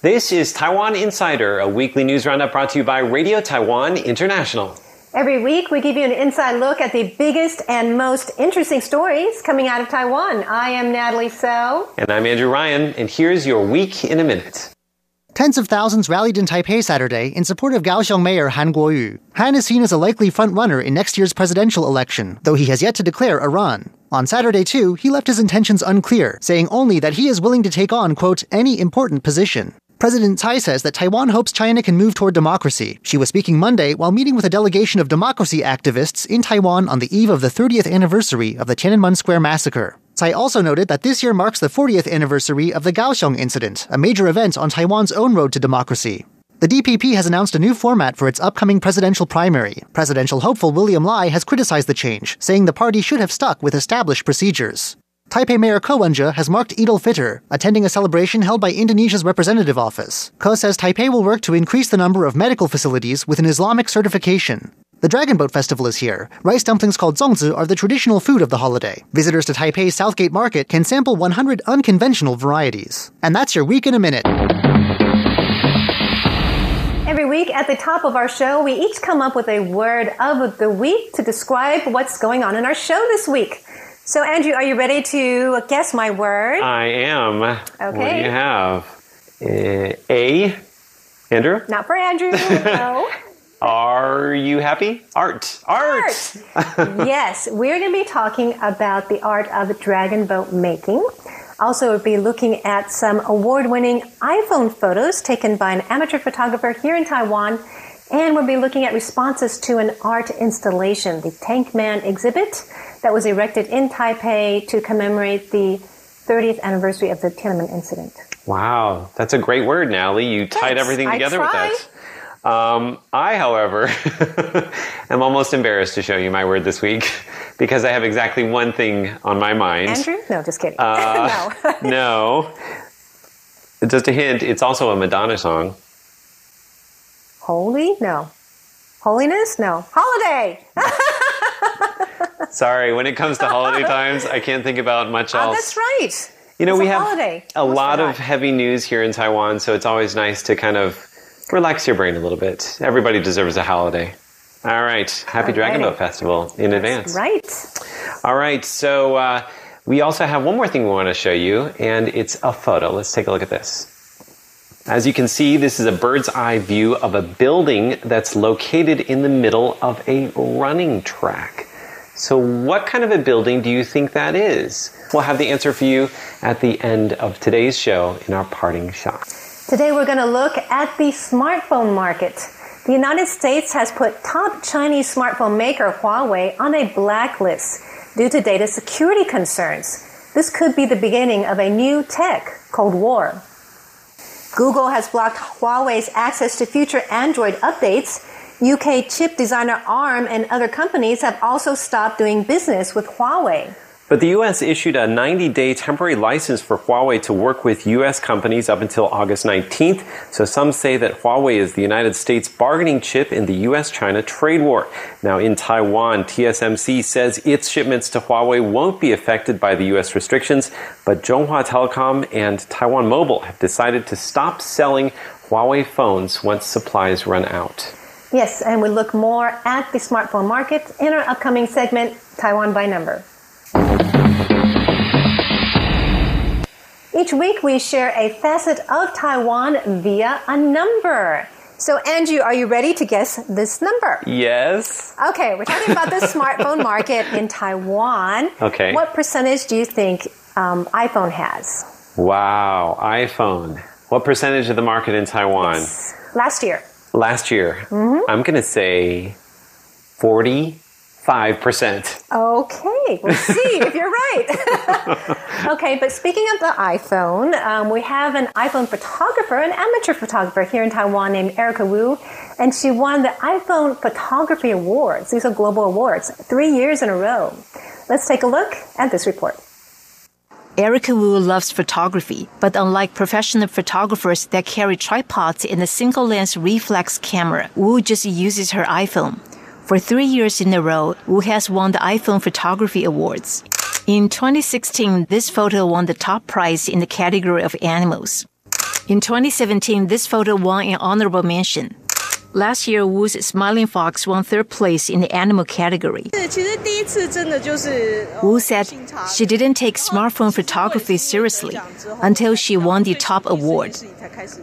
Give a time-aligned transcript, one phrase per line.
[0.00, 4.78] This is Taiwan Insider, a weekly news roundup brought to you by Radio Taiwan International.
[5.12, 9.42] Every week, we give you an inside look at the biggest and most interesting stories
[9.42, 10.44] coming out of Taiwan.
[10.44, 11.92] I am Natalie So.
[11.98, 14.72] And I'm Andrew Ryan, and here's your week in a minute.
[15.34, 19.18] Tens of thousands rallied in Taipei Saturday in support of Kaohsiung Mayor Han Kuo-yu.
[19.34, 22.82] Han is seen as a likely frontrunner in next year's presidential election, though he has
[22.82, 23.90] yet to declare a run.
[24.12, 27.70] On Saturday, too, he left his intentions unclear, saying only that he is willing to
[27.70, 29.74] take on, quote, any important position.
[29.98, 33.00] President Tsai says that Taiwan hopes China can move toward democracy.
[33.02, 37.00] She was speaking Monday while meeting with a delegation of democracy activists in Taiwan on
[37.00, 39.98] the eve of the 30th anniversary of the Tiananmen Square massacre.
[40.14, 43.98] Tsai also noted that this year marks the 40th anniversary of the Kaohsiung incident, a
[43.98, 46.24] major event on Taiwan's own road to democracy.
[46.60, 49.82] The DPP has announced a new format for its upcoming presidential primary.
[49.94, 53.74] Presidential hopeful William Lai has criticized the change, saying the party should have stuck with
[53.74, 54.96] established procedures.
[55.28, 59.76] Taipei Mayor Ko Wen-je has marked Eid al-Fitr, attending a celebration held by Indonesia's representative
[59.76, 60.32] office.
[60.38, 63.90] Ko says Taipei will work to increase the number of medical facilities with an Islamic
[63.90, 64.72] certification.
[65.00, 66.30] The Dragon Boat Festival is here.
[66.44, 69.04] Rice dumplings called zongzi are the traditional food of the holiday.
[69.12, 73.12] Visitors to Taipei's Southgate Market can sample 100 unconventional varieties.
[73.22, 74.26] And that's your week in a minute.
[77.06, 80.14] Every week at the top of our show, we each come up with a word
[80.20, 83.62] of the week to describe what's going on in our show this week.
[84.08, 86.62] So, Andrew, are you ready to guess my word?
[86.62, 87.42] I am.
[87.42, 87.58] Okay.
[87.78, 88.86] What do you have?
[89.38, 90.56] Uh, A.
[91.30, 91.60] Andrew?
[91.68, 92.30] Not for Andrew.
[92.64, 93.06] No.
[93.60, 95.02] Are you happy?
[95.14, 95.62] Art.
[95.66, 96.36] Art.
[97.04, 101.06] yes, we're going to be talking about the art of dragon boat making.
[101.60, 106.72] Also, we'll be looking at some award winning iPhone photos taken by an amateur photographer
[106.72, 107.58] here in Taiwan.
[108.10, 112.64] And we'll be looking at responses to an art installation, the Tank Man exhibit
[113.02, 118.14] that was erected in Taipei to commemorate the 30th anniversary of the Tiananmen incident.
[118.46, 120.26] Wow, that's a great word, Natalie.
[120.26, 121.88] You tied everything together with that.
[122.44, 123.88] Um, I, however,
[125.10, 127.10] am almost embarrassed to show you my word this week
[127.58, 129.90] because I have exactly one thing on my mind.
[129.90, 130.16] Andrew?
[130.30, 130.78] No, just kidding.
[130.78, 131.52] Uh,
[131.82, 131.90] no.
[131.90, 132.54] no.
[133.86, 135.76] Just a hint, it's also a Madonna song.
[137.52, 137.96] Holy?
[137.98, 138.28] No.
[139.00, 139.58] Holiness?
[139.58, 139.82] No.
[139.90, 140.62] Holiday!
[142.50, 145.56] Sorry, when it comes to holiday times, I can't think about much Oh, else.
[145.56, 146.32] that's right.
[146.58, 147.44] You know, It's we a have holiday.
[147.56, 150.76] a Almost lot of heavy news here in Taiwan, so it's always nice to kind
[150.76, 151.02] of
[151.50, 152.76] relax your brain a little bit.
[152.82, 154.14] Everybody deserves a holiday.
[154.62, 155.10] All right.
[155.26, 157.14] Happy Dragon Boat Festival in advance.
[157.16, 157.46] Right.
[158.24, 158.62] All right.
[158.62, 159.48] So uh,
[159.86, 162.92] we also have one more thing we want to show you, and it's a photo.
[162.92, 163.94] Let's take a look at this.
[164.88, 169.00] As you can see, this is a bird's eye view of a building that's located
[169.00, 171.66] in the middle of a running track.
[172.14, 174.96] So, what kind of a building do you think that is?
[175.12, 176.08] We'll have the answer for you
[176.40, 179.28] at the end of today's show in our parting shot.
[179.68, 182.36] Today we're going to look at the smartphone market.
[182.86, 187.82] The United States has put top Chinese smartphone maker Huawei on a blacklist
[188.16, 190.32] due to data security concerns.
[190.32, 193.42] This could be the beginning of a new tech Cold War.
[194.54, 198.24] Google has blocked Huawei's access to future Android updates.
[198.60, 203.74] UK chip designer ARM and other companies have also stopped doing business with Huawei.
[204.08, 208.18] But the US issued a 90 day temporary license for Huawei to work with US
[208.18, 210.02] companies up until August 19th.
[210.32, 214.22] So some say that Huawei is the United States bargaining chip in the US China
[214.22, 214.88] trade war.
[215.22, 220.14] Now in Taiwan, TSMC says its shipments to Huawei won't be affected by the US
[220.14, 220.70] restrictions,
[221.04, 225.12] but Chunghwa Telecom and Taiwan Mobile have decided to stop selling
[225.50, 227.94] Huawei phones once supplies run out.
[228.32, 232.86] Yes, and we look more at the smartphone market in our upcoming segment, Taiwan by
[232.86, 233.22] Number.
[237.18, 241.48] Each week we share a facet of Taiwan via a number.
[241.76, 244.22] So, Andrew, are you ready to guess this number?
[244.26, 245.14] Yes.
[245.28, 248.50] Okay, we're talking about the smartphone market in Taiwan.
[248.60, 248.92] Okay.
[248.94, 250.26] What percentage do you think
[250.56, 252.14] um, iPhone has?
[252.16, 253.80] Wow, iPhone.
[254.08, 255.76] What percentage of the market in Taiwan?
[256.34, 256.82] Last year.
[257.12, 259.36] Last year, I'm going to say
[261.28, 262.32] 45%.
[262.32, 265.66] Okay, we'll see if you're right.
[265.72, 270.62] okay, but speaking of the iPhone, um, we have an iPhone photographer, an amateur photographer
[270.62, 272.18] here in Taiwan named Erica Wu,
[272.58, 275.30] and she won the iPhone Photography Awards.
[275.30, 277.54] These are global awards, three years in a row.
[278.08, 279.60] Let's take a look at this report.
[280.78, 286.56] Erica Wu loves photography, but unlike professional photographers that carry tripods and a single lens
[286.56, 289.40] reflex camera, Wu just uses her iPhone.
[289.88, 293.64] For three years in a row, Wu has won the iPhone Photography Awards.
[294.06, 298.44] In 2016, this photo won the top prize in the category of animals.
[299.08, 301.96] In 2017, this photo won an honorable mention.
[302.52, 306.24] Last year, Wu's Smiling Fox won third place in the animal category.
[308.42, 308.86] Wu said
[309.34, 311.78] she didn't take smartphone photography seriously
[312.22, 313.96] until she won the top award.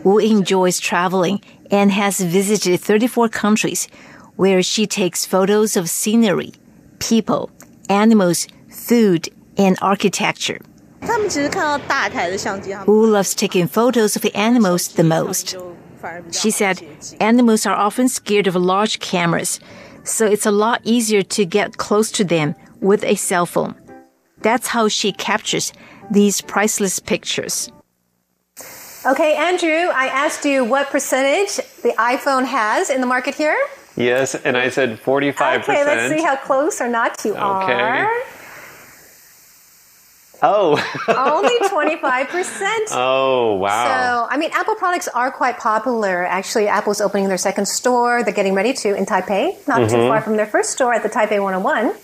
[0.04, 3.88] Wu enjoys traveling and has visited 34 countries
[4.36, 6.52] where she takes photos of scenery,
[7.00, 7.50] people,
[7.90, 10.60] animals, food, and architecture.
[12.88, 15.56] Wu loves taking photos of the animals the most.
[16.32, 16.82] She said
[17.20, 19.60] animals are often scared of large cameras,
[20.04, 23.76] so it's a lot easier to get close to them with a cell phone.
[24.42, 25.74] That's how she captures
[26.12, 27.72] these priceless pictures.
[29.06, 33.58] Okay, Andrew, I asked you what percentage the iPhone has in the market here.
[33.96, 35.60] Yes, and I said 45%.
[35.64, 37.42] Okay, let's see how close or not you Okay.
[37.42, 38.12] are.
[40.44, 40.76] Oh.
[41.08, 42.88] Only 25%.
[42.92, 44.28] oh, wow.
[44.28, 46.26] So, I mean, Apple products are quite popular.
[46.26, 48.22] Actually, Apple's opening their second store.
[48.24, 49.96] They're getting ready to in Taipei, not Mm-hmm.
[49.96, 51.96] too far from their first store at the Taipei 101.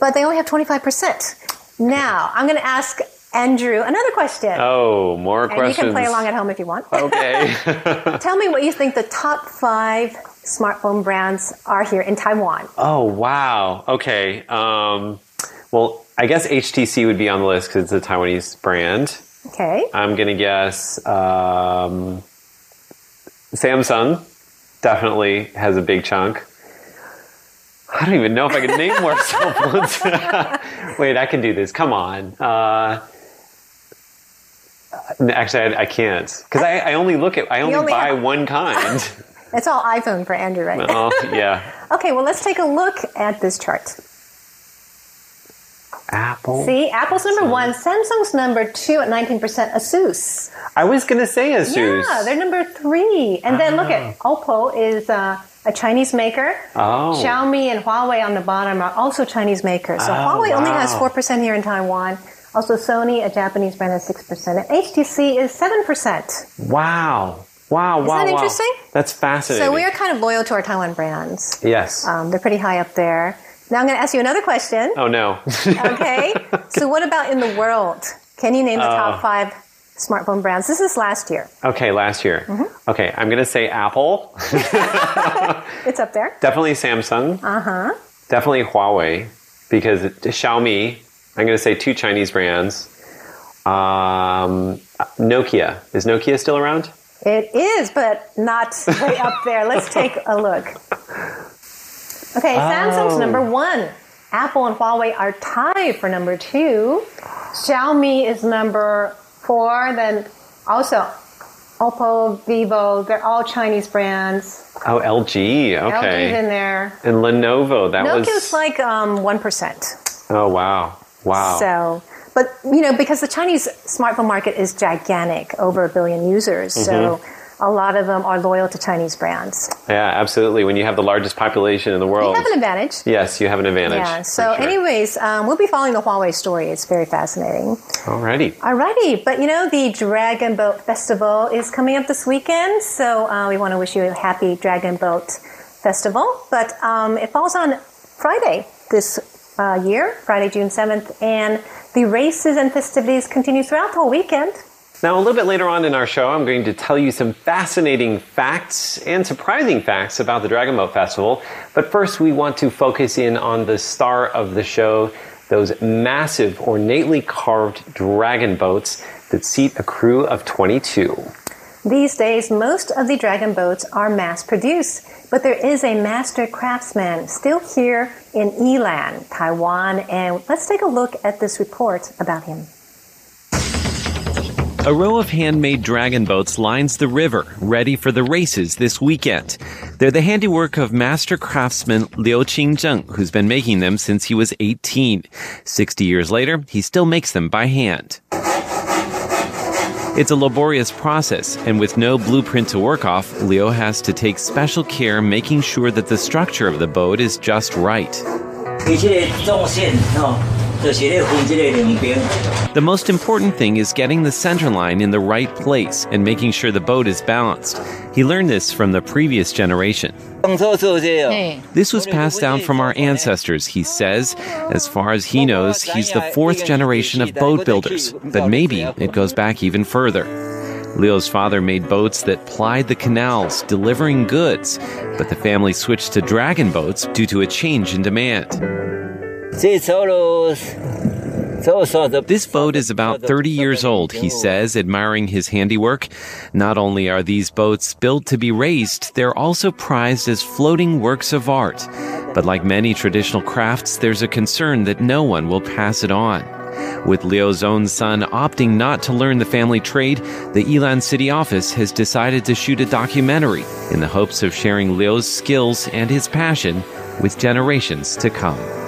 [0.00, 1.78] But they only have 25%.
[1.78, 2.98] Now, I'm going to ask
[3.32, 4.52] Andrew another question.
[4.58, 5.78] oh, more and questions.
[5.78, 6.86] you can play along at home if you want.
[6.92, 7.54] Okay.
[8.20, 12.68] Tell me what you think the top five smartphone brands are here in Taiwan.
[12.76, 13.84] oh, wow.
[13.88, 14.44] Okay.
[14.46, 15.20] Um,
[15.70, 19.18] well, I guess HTC would be on the list because it's a Taiwanese brand.
[19.46, 19.84] Okay.
[19.94, 22.22] I'm going to guess um,
[23.54, 24.22] Samsung
[24.82, 26.44] definitely has a big chunk.
[27.94, 30.00] I don't even know if I can name more cell phones.
[30.98, 31.72] Wait, I can do this.
[31.72, 32.32] Come on.
[32.40, 33.06] Uh,
[35.30, 38.22] actually, I, I can't because I, I only look at I only, only buy have-
[38.22, 39.08] one kind.
[39.52, 40.80] It's all iPhone for Andrew, right?
[40.88, 41.62] oh, yeah.
[41.92, 43.98] Okay, well, let's take a look at this chart.
[46.10, 46.64] Apple.
[46.66, 49.40] See, Apple's number one, Samsung's number two at 19%,
[49.72, 50.50] Asus.
[50.76, 51.74] I was going to say Asus.
[51.76, 53.40] Yeah, they're number three.
[53.42, 56.54] And then look at Oppo is uh, a Chinese maker.
[56.74, 57.18] Oh.
[57.22, 60.04] Xiaomi and Huawei on the bottom are also Chinese makers.
[60.04, 62.18] So Oh, Huawei only has 4% here in Taiwan.
[62.54, 64.58] Also, Sony, a Japanese brand, has 6%.
[64.58, 66.68] And HTC is 7%.
[66.68, 67.46] Wow.
[67.72, 68.32] Wow, wow, that wow.
[68.32, 68.70] interesting?
[68.92, 69.66] That's fascinating.
[69.66, 71.58] So we are kind of loyal to our Taiwan brands.
[71.64, 72.06] Yes.
[72.06, 73.38] Um, they're pretty high up there.
[73.70, 74.92] Now I'm going to ask you another question.
[74.96, 75.38] oh, no.
[75.66, 76.34] Okay.
[76.68, 78.04] so what about in the world?
[78.36, 79.54] Can you name the top five
[79.96, 80.66] smartphone brands?
[80.66, 81.48] This is last year.
[81.64, 82.44] okay, last year.
[82.46, 82.90] Mm-hmm.
[82.90, 84.34] Okay, I'm going to say Apple.
[85.86, 86.36] It's up there.
[86.40, 87.42] Definitely Samsung.
[87.42, 87.94] Uh huh.
[88.28, 89.28] Definitely Huawei
[89.70, 90.98] because it- Xiaomi.
[91.36, 92.86] I'm going to say two Chinese brands.
[93.64, 94.78] Um,
[95.18, 95.78] Nokia.
[95.94, 96.90] Is Nokia still around?
[97.24, 99.64] It is, but not way up there.
[99.66, 100.66] Let's take a look.
[102.36, 103.18] Okay, Samsung's Oh.
[103.18, 103.88] number one.
[104.32, 107.02] Apple and Huawei are tied for number two.
[107.52, 109.92] Xiaomi is number four.
[109.94, 110.24] Then
[110.66, 111.06] also
[111.78, 114.72] Oppo, Vivo, they're all Chinese brands.
[114.86, 115.72] Oh, LG.
[115.74, 116.38] LG's Okay.
[116.38, 116.92] in there.
[117.04, 117.90] And Lenovo.
[117.92, 118.52] That Nokia's was.
[118.52, 120.26] like um, 1%.
[120.30, 120.96] oh, wow.
[121.24, 121.56] Wow.
[121.58, 122.02] So,
[122.34, 126.92] but you know, because the Chinese smartphone market is gigantic, over a billion users, so
[126.92, 127.64] Mm-hmm.
[127.64, 129.70] a lot of them are loyal to Chinese brands.
[129.88, 130.64] yeah, absolutely.
[130.64, 132.34] When you have the largest population in the world.
[132.36, 132.94] have an advantage.
[133.06, 133.98] Yes, you have an advantage.
[133.98, 134.22] Yeah.
[134.22, 134.62] So, sure.
[134.66, 136.70] anyways, um, we'll be following the Huawei story.
[136.74, 137.76] It's very fascinating.
[138.10, 138.54] Alrighty.
[138.54, 143.48] Alrighty, but you know, the Dragon Boat Festival is coming up this weekend, so uh,
[143.48, 145.30] we want to wish you a happy Dragon Boat
[145.86, 146.26] Festival.
[146.50, 147.78] But um, it falls on
[148.22, 149.18] Friday this
[149.58, 151.62] uh, year, Friday, June 7th, and
[151.94, 154.52] the races and festivities continue throughout the whole weekend.
[155.02, 157.32] Now, a little bit later on in our show, I'm going to tell you some
[157.32, 161.42] fascinating facts and surprising facts about the Dragon Boat Festival.
[161.74, 165.12] But first, we want to focus in on the star of the show
[165.48, 171.14] those massive, ornately carved dragon boats that seat a crew of 22.
[171.84, 176.46] These days, most of the dragon boats are mass produced, but there is a master
[176.46, 182.44] craftsman still here in Yilan, Taiwan, and let's take a look at this report about
[182.44, 182.66] him.
[184.86, 189.58] A row of handmade dragon boats lines the river, ready for the races this weekend.
[189.98, 194.54] They're the handiwork of master craftsman Liu Qingzheng, who's been making them since he was
[194.60, 195.24] 18.
[195.64, 198.20] 60 years later, he still makes them by hand.
[200.14, 204.38] It's a laborious process, and with no blueprint to work off, Liu has to take
[204.38, 208.12] special care making sure that the structure of the boat is just right.
[212.74, 216.50] The most important thing is getting the center line in the right place and making
[216.50, 217.80] sure the boat is balanced.
[218.16, 220.12] He learned this from the previous generation.
[221.72, 224.34] This was passed down from our ancestors, he says.
[224.72, 229.12] As far as he knows, he's the fourth generation of boat builders, but maybe it
[229.12, 230.24] goes back even further.
[230.96, 234.78] Liu's father made boats that plied the canals, delivering goods,
[235.16, 239.01] but the family switched to dragon boats due to a change in demand.
[242.26, 246.08] This boat is about 30 years old, he says, admiring his handiwork.
[246.52, 251.32] Not only are these boats built to be raced, they're also prized as floating works
[251.32, 251.86] of art.
[252.34, 256.42] But like many traditional crafts, there's a concern that no one will pass it on.
[257.06, 260.18] With Liu's own son opting not to learn the family trade,
[260.54, 264.96] the Yilan City office has decided to shoot a documentary in the hopes of sharing
[264.96, 266.82] Liu's skills and his passion
[267.20, 268.81] with generations to come.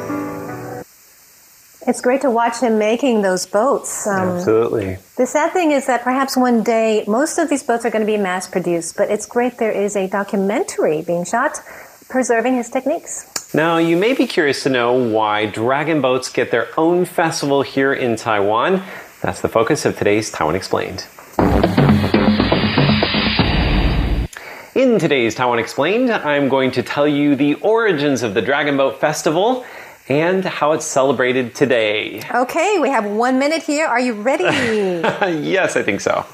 [1.86, 4.06] It's great to watch him making those boats.
[4.06, 4.96] Um, Absolutely.
[5.18, 8.10] The sad thing is that perhaps one day most of these boats are going to
[8.10, 11.60] be mass produced, but it's great there is a documentary being shot
[12.08, 13.52] preserving his techniques.
[13.54, 17.92] Now, you may be curious to know why dragon boats get their own festival here
[17.92, 18.82] in Taiwan.
[19.20, 21.06] That's the focus of today's Taiwan Explained.
[24.74, 29.00] In today's Taiwan Explained, I'm going to tell you the origins of the Dragon Boat
[29.00, 29.64] Festival
[30.08, 32.22] and how it's celebrated today.
[32.34, 33.86] Okay, we have one minute here.
[33.86, 34.44] Are you ready?
[34.44, 36.26] yes, I think so.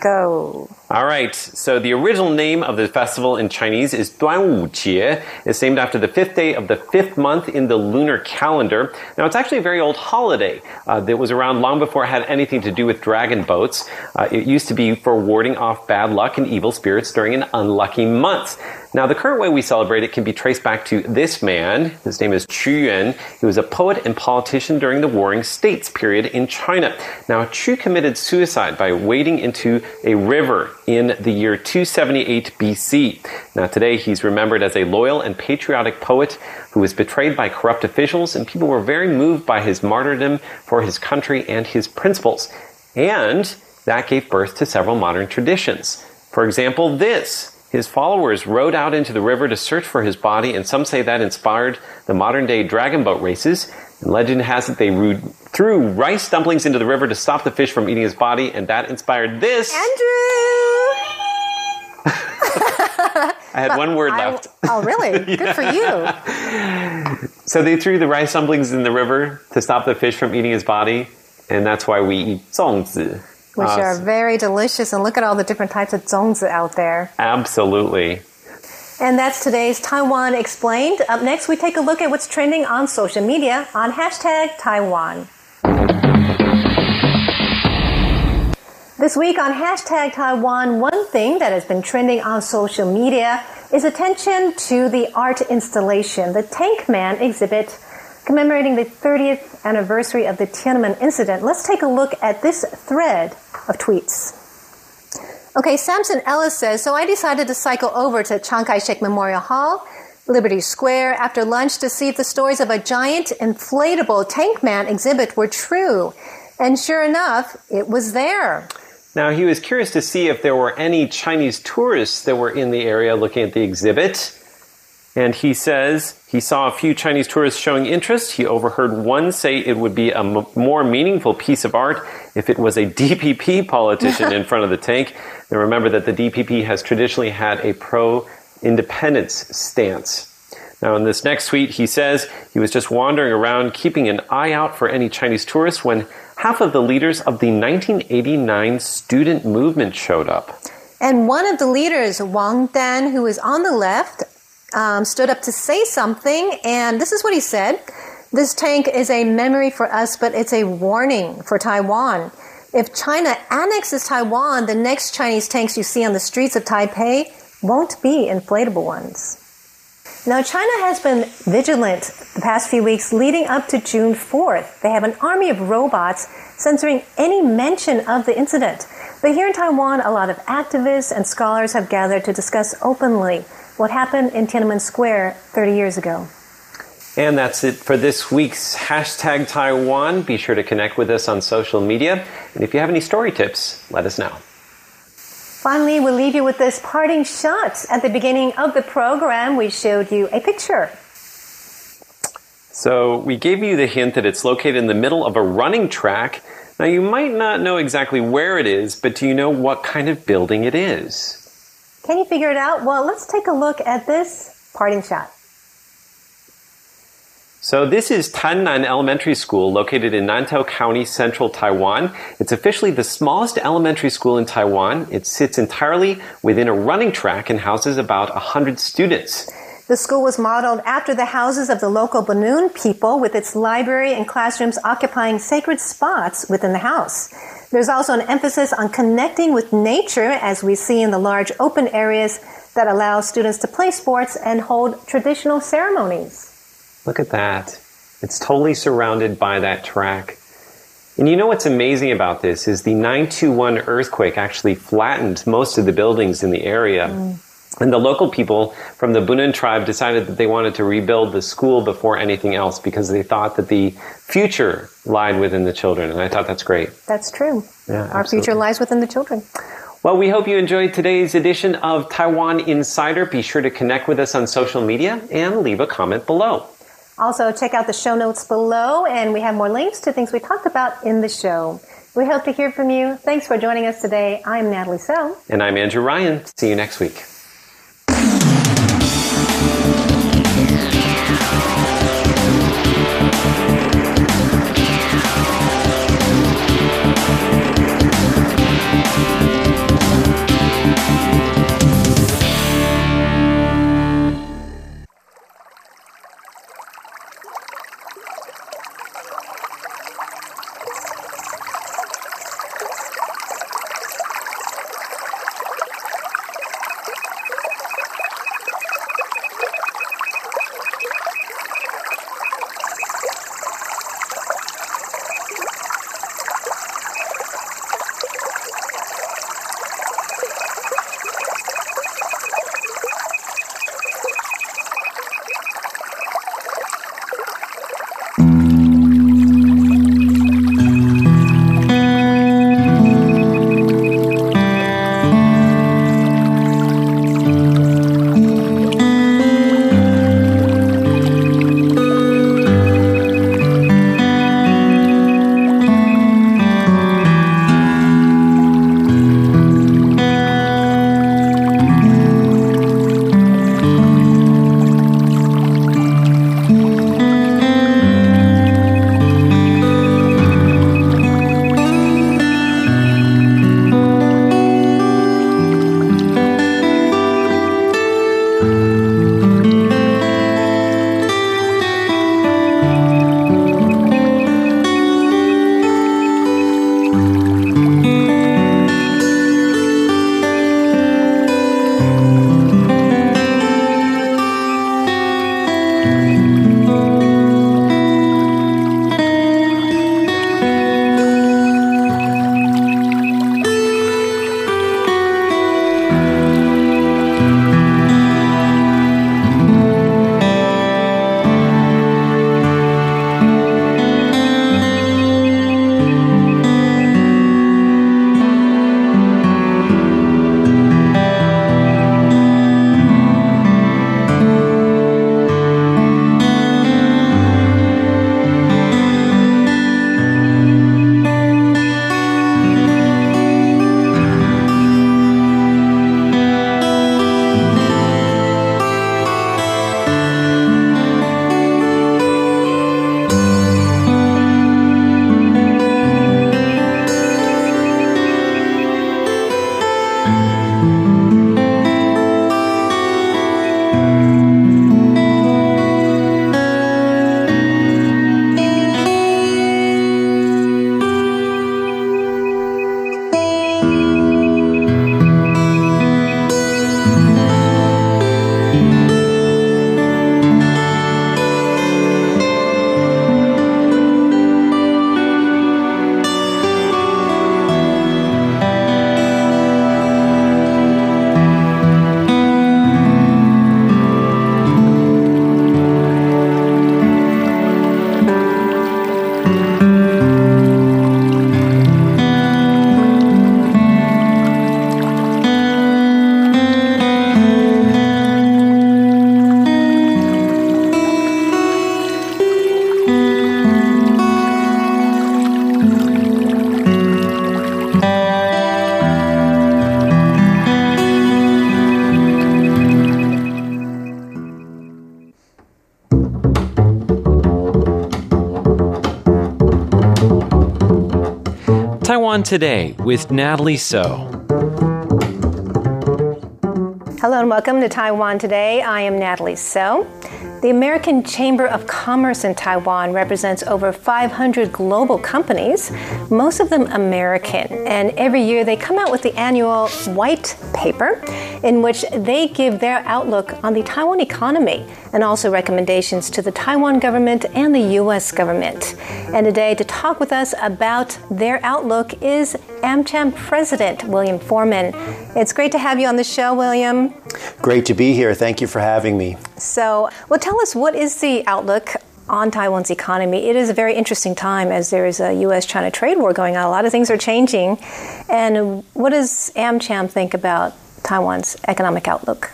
[0.00, 0.68] Go.
[0.90, 1.34] All right.
[1.34, 5.22] So the original name of the festival in Chinese is Duanwujie.
[5.44, 8.94] It's named after the fifth day of the fifth month in the lunar calendar.
[9.18, 12.22] Now it's actually a very old holiday uh, that was around long before it had
[12.22, 13.86] anything to do with dragon boats.
[14.16, 17.44] Uh, it used to be for warding off bad luck and evil spirits during an
[17.52, 18.58] unlucky month.
[18.94, 21.90] Now, the current way we celebrate it can be traced back to this man.
[22.04, 23.14] His name is Qu Yuan.
[23.38, 26.98] He was a poet and politician during the Warring States period in China.
[27.28, 33.54] Now, Qu committed suicide by wading into a river in the year 278 BC.
[33.54, 36.38] Now, today he's remembered as a loyal and patriotic poet
[36.72, 40.80] who was betrayed by corrupt officials, and people were very moved by his martyrdom for
[40.80, 42.50] his country and his principles.
[42.96, 43.54] And
[43.84, 46.02] that gave birth to several modern traditions.
[46.32, 47.54] For example, this.
[47.70, 51.02] His followers rowed out into the river to search for his body, and some say
[51.02, 53.70] that inspired the modern day dragon boat races.
[54.00, 54.90] And legend has it they
[55.58, 58.68] threw rice dumplings into the river to stop the fish from eating his body, and
[58.68, 59.74] that inspired this.
[59.74, 60.06] Andrew!
[63.54, 64.46] I had one word I, left.
[64.68, 65.36] Oh, really?
[65.36, 67.28] Good for you.
[67.44, 70.52] So they threw the rice dumplings in the river to stop the fish from eating
[70.52, 71.08] his body,
[71.50, 73.20] and that's why we eat zongzi
[73.56, 74.92] which uh, are very delicious.
[74.92, 77.10] And look at all the different types of zongzi out there.
[77.18, 78.22] Absolutely.
[79.00, 81.00] And that's today's Taiwan Explained.
[81.08, 85.26] Up next, we take a look at what's trending on social media on hashtag Taiwan.
[88.98, 93.84] This week on hashtag Taiwan, one thing that has been trending on social media is
[93.84, 97.78] attention to the art installation, the Tank Man exhibit
[98.26, 101.42] commemorating the 30th anniversary of the Tiananmen incident.
[101.42, 104.34] Let's take a look at this thread of tweets.
[105.56, 109.86] Okay, Samson Ellis says, so I decided to cycle over to Chiang Kai-shek Memorial Hall,
[110.28, 114.86] Liberty Square after lunch to see if the stories of a giant inflatable tank man
[114.86, 116.12] exhibit were true.
[116.60, 118.68] And sure enough, it was there.
[119.14, 122.70] Now, he was curious to see if there were any Chinese tourists that were in
[122.70, 124.38] the area looking at the exhibit.
[125.16, 128.32] And he says he saw a few Chinese tourists showing interest.
[128.32, 132.50] He overheard one say it would be a m- more meaningful piece of art if
[132.50, 135.16] it was a DPP politician in front of the tank.
[135.50, 138.28] And remember that the DPP has traditionally had a pro
[138.62, 140.28] independence stance.
[140.80, 144.52] Now, in this next tweet, he says he was just wandering around keeping an eye
[144.52, 149.96] out for any Chinese tourists when half of the leaders of the 1989 student movement
[149.96, 150.62] showed up.
[151.00, 154.22] And one of the leaders, Wang Dan, who is on the left,
[154.74, 157.80] um, stood up to say something, and this is what he said.
[158.32, 162.30] This tank is a memory for us, but it's a warning for Taiwan.
[162.74, 167.32] If China annexes Taiwan, the next Chinese tanks you see on the streets of Taipei
[167.62, 169.44] won't be inflatable ones.
[170.26, 172.02] Now, China has been vigilant
[172.34, 174.80] the past few weeks leading up to June 4th.
[174.80, 178.86] They have an army of robots censoring any mention of the incident.
[179.22, 183.40] But here in Taiwan, a lot of activists and scholars have gathered to discuss openly
[183.76, 186.28] what happened in Tiananmen Square 30 years ago.
[187.16, 190.22] And that's it for this week's hashtag Taiwan.
[190.22, 192.24] Be sure to connect with us on social media.
[192.54, 194.36] And if you have any story tips, let us know.
[195.58, 197.84] Finally, we'll leave you with this parting shot.
[197.90, 200.88] At the beginning of the program, we showed you a picture.
[202.70, 205.88] So we gave you the hint that it's located in the middle of a running
[205.88, 206.44] track.
[206.78, 210.08] Now, you might not know exactly where it is, but do you know what kind
[210.08, 212.00] of building it is?
[212.04, 212.84] Can you figure it out?
[212.84, 215.32] Well, let's take a look at this parting shot.
[217.60, 222.14] So this is Tannan Elementary School located in Nantou County, central Taiwan.
[222.38, 225.08] It's officially the smallest elementary school in Taiwan.
[225.10, 229.50] It sits entirely within a running track and houses about 100 students.
[229.88, 234.14] The school was modeled after the houses of the local Bunun people with its library
[234.14, 237.34] and classrooms occupying sacred spots within the house.
[237.72, 241.88] There's also an emphasis on connecting with nature as we see in the large open
[241.88, 242.38] areas
[242.76, 246.47] that allow students to play sports and hold traditional ceremonies.
[247.08, 247.68] Look at that.
[248.20, 250.36] It's totally surrounded by that track.
[251.16, 255.86] And you know what's amazing about this is the 921 earthquake actually flattened most of
[255.86, 257.08] the buildings in the area.
[257.08, 257.80] Mm.
[257.80, 261.40] And the local people from the Bunun tribe decided that they wanted to rebuild the
[261.40, 263.92] school before anything else because they thought that the
[264.26, 266.10] future lied within the children.
[266.10, 266.90] And I thought that's great.
[267.06, 267.64] That's true.
[267.88, 268.44] Yeah, Our absolutely.
[268.44, 269.42] future lies within the children.
[270.02, 273.24] Well, we hope you enjoyed today's edition of Taiwan Insider.
[273.24, 276.66] Be sure to connect with us on social media and leave a comment below.
[277.18, 280.38] Also, check out the show notes below, and we have more links to things we
[280.38, 281.80] talked about in the show.
[282.14, 283.16] We hope to hear from you.
[283.16, 284.42] Thanks for joining us today.
[284.44, 285.36] I'm Natalie So.
[285.48, 286.44] And I'm Andrew Ryan.
[286.56, 287.24] See you next week.
[522.38, 524.28] Taiwan Today with Natalie So.
[527.20, 528.80] Hello and welcome to Taiwan Today.
[528.80, 530.06] I am Natalie So.
[530.60, 535.92] The American Chamber of Commerce in Taiwan represents over 500 global companies,
[536.30, 537.86] most of them American.
[537.86, 541.22] And every year they come out with the annual white paper
[541.62, 546.50] in which they give their outlook on the Taiwan economy and also recommendations to the
[546.50, 548.32] Taiwan government and the U.S.
[548.32, 548.96] government.
[549.32, 554.92] And today, to talk with us about their outlook is AmCham President William Foreman.
[555.38, 557.14] It's great to have you on the show, William.
[557.62, 558.34] Great to be here.
[558.34, 559.36] Thank you for having me.
[559.56, 561.90] So, well, tell us what is the outlook
[562.28, 563.46] on Taiwan's economy.
[563.48, 565.64] It is a very interesting time as there is a U.S.
[565.64, 566.66] China trade war going on.
[566.66, 567.78] A lot of things are changing.
[568.28, 570.74] And what does AmCham think about
[571.04, 572.50] Taiwan's economic outlook?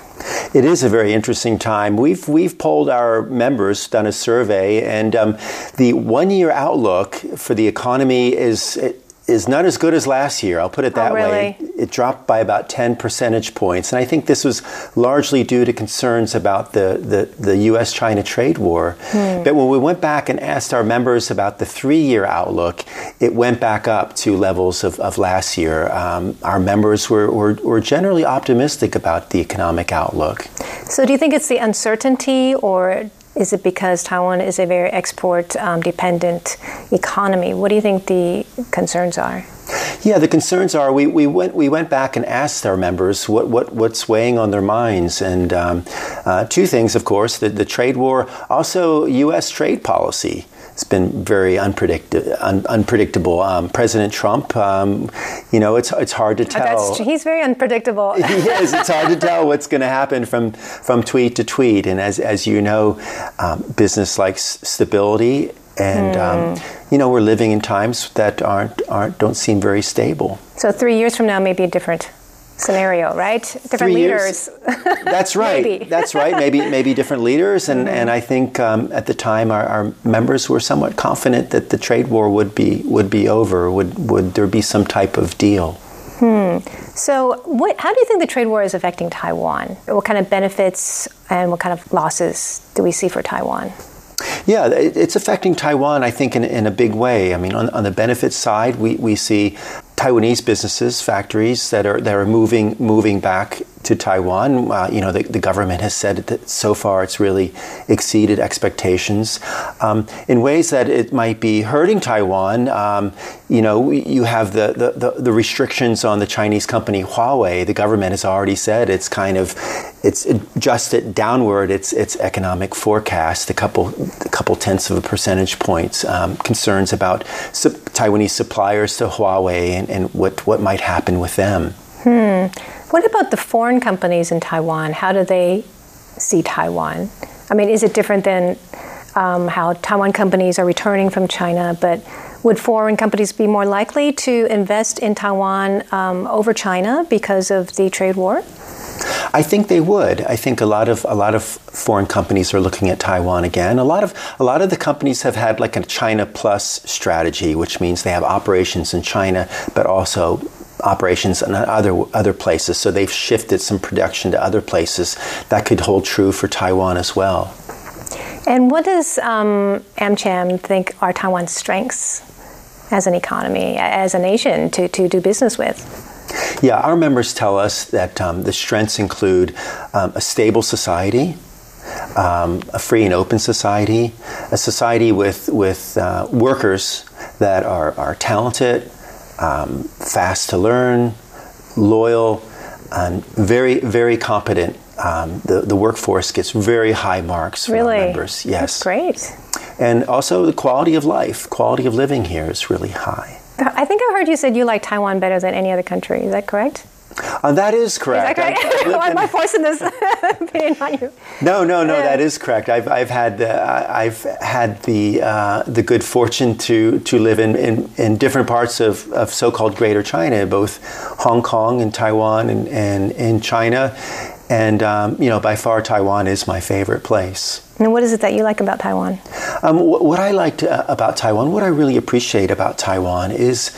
[0.54, 1.96] It is a very interesting time.
[1.96, 5.38] We've we've polled our members, done a survey, and um,
[5.78, 8.76] the one year outlook for the economy is
[9.26, 10.60] is not as good as last year.
[10.60, 11.30] I'll put it that oh, really?
[11.30, 11.56] way.
[11.78, 13.92] It dropped by about 10 percentage points.
[13.92, 14.62] And I think this was
[14.96, 17.92] largely due to concerns about the, the, the U.S.
[17.92, 18.96] China trade war.
[19.08, 19.42] Hmm.
[19.42, 22.84] But when we went back and asked our members about the three year outlook,
[23.18, 25.90] it went back up to levels of, of last year.
[25.90, 30.42] Um, our members were, were, were generally optimistic about the economic outlook.
[30.84, 34.90] So, do you think it's the uncertainty or is it because Taiwan is a very
[34.90, 36.56] export um, dependent
[36.92, 37.54] economy?
[37.54, 39.44] What do you think the concerns are?
[40.02, 43.48] Yeah, the concerns are we, we went we went back and asked our members what,
[43.48, 45.84] what what's weighing on their minds, and um,
[46.26, 49.48] uh, two things, of course, the, the trade war, also U.S.
[49.48, 52.34] trade policy it's been very unpredictable.
[52.40, 53.40] Un- unpredictable.
[53.40, 55.08] Um, President Trump, um,
[55.52, 56.96] you know, it's it's hard to tell.
[56.96, 58.14] he's very unpredictable.
[58.14, 58.72] he is.
[58.72, 61.86] It's hard to tell what's going to happen from from tweet to tweet.
[61.86, 63.00] And as as you know,
[63.38, 66.90] um, business likes stability, and mm.
[66.90, 70.40] you know, we're living in times that aren't aren't don't seem very stable.
[70.56, 72.10] So three years from now may be different
[72.56, 73.42] scenario, right?
[73.42, 74.48] Different Three leaders.
[75.04, 75.88] That's right.
[75.94, 76.36] That's right.
[76.36, 77.96] Maybe maybe different leaders, and, mm-hmm.
[77.96, 81.78] and I think um, at the time our, our, members were somewhat confident that the
[81.78, 83.70] trade war would be would be over.
[83.70, 85.72] Would would there be some type of deal?
[86.18, 86.58] Hmm.
[86.94, 89.76] So, what, how do you think the trade war is affecting Taiwan?
[89.86, 93.72] What kind of benefits and what kind of losses do we see for Taiwan?
[94.46, 97.34] Yeah, it's affecting Taiwan, I think, in, in a big way.
[97.34, 99.56] I mean, on, on the benefit side, we, we see
[99.96, 104.70] Taiwanese businesses, factories that are that are moving moving back to Taiwan.
[104.70, 107.52] Uh, you know, the, the, government has said that so far it's really
[107.88, 109.40] exceeded expectations
[109.80, 112.68] um, in ways that it might be hurting Taiwan.
[112.68, 113.12] Um,
[113.48, 117.66] you know, you have the, the, the, restrictions on the Chinese company Huawei.
[117.66, 119.54] The government has already said it's kind of
[120.02, 123.88] it's adjusted downward its its economic forecast a couple
[124.22, 126.04] a couple tenths of a percentage points.
[126.04, 131.74] Um, concerns about Taiwanese suppliers to Huawei and, and what what might happen with them.
[132.02, 132.46] Hmm.
[132.94, 134.92] What about the foreign companies in Taiwan?
[134.92, 135.64] How do they
[136.16, 137.10] see Taiwan?
[137.50, 138.56] I mean, is it different than
[139.16, 141.76] um, how Taiwan companies are returning from China?
[141.80, 142.06] But
[142.44, 147.74] would foreign companies be more likely to invest in Taiwan um, over China because of
[147.74, 148.44] the trade war?
[149.34, 150.20] I think they would.
[150.20, 153.80] I think a lot of a lot of foreign companies are looking at Taiwan again.
[153.80, 157.56] A lot of a lot of the companies have had like a China plus strategy,
[157.56, 160.40] which means they have operations in China, but also
[160.84, 162.78] operations in other other places.
[162.78, 165.16] So they've shifted some production to other places.
[165.48, 167.54] That could hold true for Taiwan as well.
[168.46, 172.22] And what does um, AmCham think are Taiwan's strengths
[172.92, 175.78] as an economy, as a nation to, to do business with?
[176.62, 179.54] Yeah, our members tell us that um, the strengths include
[179.92, 181.36] um, a stable society,
[182.16, 184.12] um, a free and open society,
[184.52, 187.04] a society with with uh, workers
[187.38, 188.90] that are, are talented,
[189.38, 191.14] um, fast to learn,
[191.76, 192.42] loyal,
[192.92, 194.76] and very, very competent.
[195.02, 197.98] Um, the, the workforce gets very high marks from really?
[197.98, 198.44] members.
[198.44, 198.60] Yes.
[198.60, 199.36] That's great.
[199.80, 203.40] And also the quality of life, quality of living here is really high.
[203.58, 206.20] I think I heard you said you like Taiwan better than any other country.
[206.20, 206.86] Is that correct?
[207.16, 208.38] Uh, that is correct.
[208.38, 208.86] Is that correct?
[208.98, 209.80] Why am I forcing this
[210.40, 211.12] opinion on you?
[211.42, 211.96] No, no, no.
[211.96, 212.68] That is correct.
[212.68, 217.56] I've, I've had uh, I've had the uh, the good fortune to to live in,
[217.56, 220.80] in, in different parts of, of so-called Greater China, both
[221.20, 223.96] Hong Kong and Taiwan and, and in China,
[224.50, 227.60] and um, you know by far Taiwan is my favorite place.
[227.78, 229.18] And what is it that you like about Taiwan?
[229.62, 233.70] Um, what, what, I liked uh, about Taiwan, what I really appreciate about Taiwan is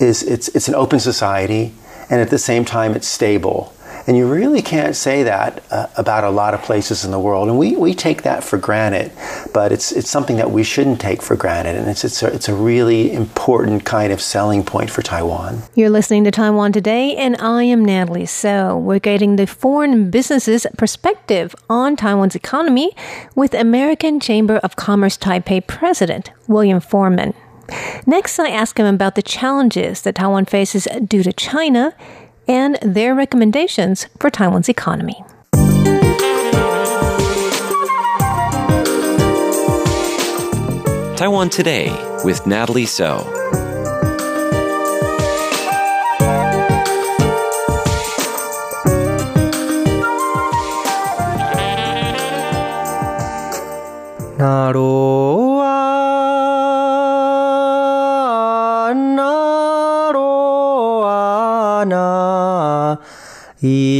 [0.00, 1.72] is it's it's an open society
[2.10, 3.74] and at the same time it's stable.
[4.06, 7.48] And you really can't say that uh, about a lot of places in the world.
[7.48, 9.12] And we, we take that for granted,
[9.54, 11.76] but it's, it's something that we shouldn't take for granted.
[11.76, 15.62] And it's, it's, a, it's a really important kind of selling point for Taiwan.
[15.74, 18.76] You're listening to Taiwan Today, and I am Natalie So.
[18.76, 22.92] We're getting the foreign businesses perspective on Taiwan's economy
[23.34, 27.32] with American Chamber of Commerce Taipei President William Foreman.
[28.06, 31.94] Next, I ask him about the challenges that Taiwan faces due to China
[32.46, 35.24] and their recommendations for Taiwan's economy.
[41.16, 41.88] Taiwan Today
[42.24, 43.22] with Natalie So.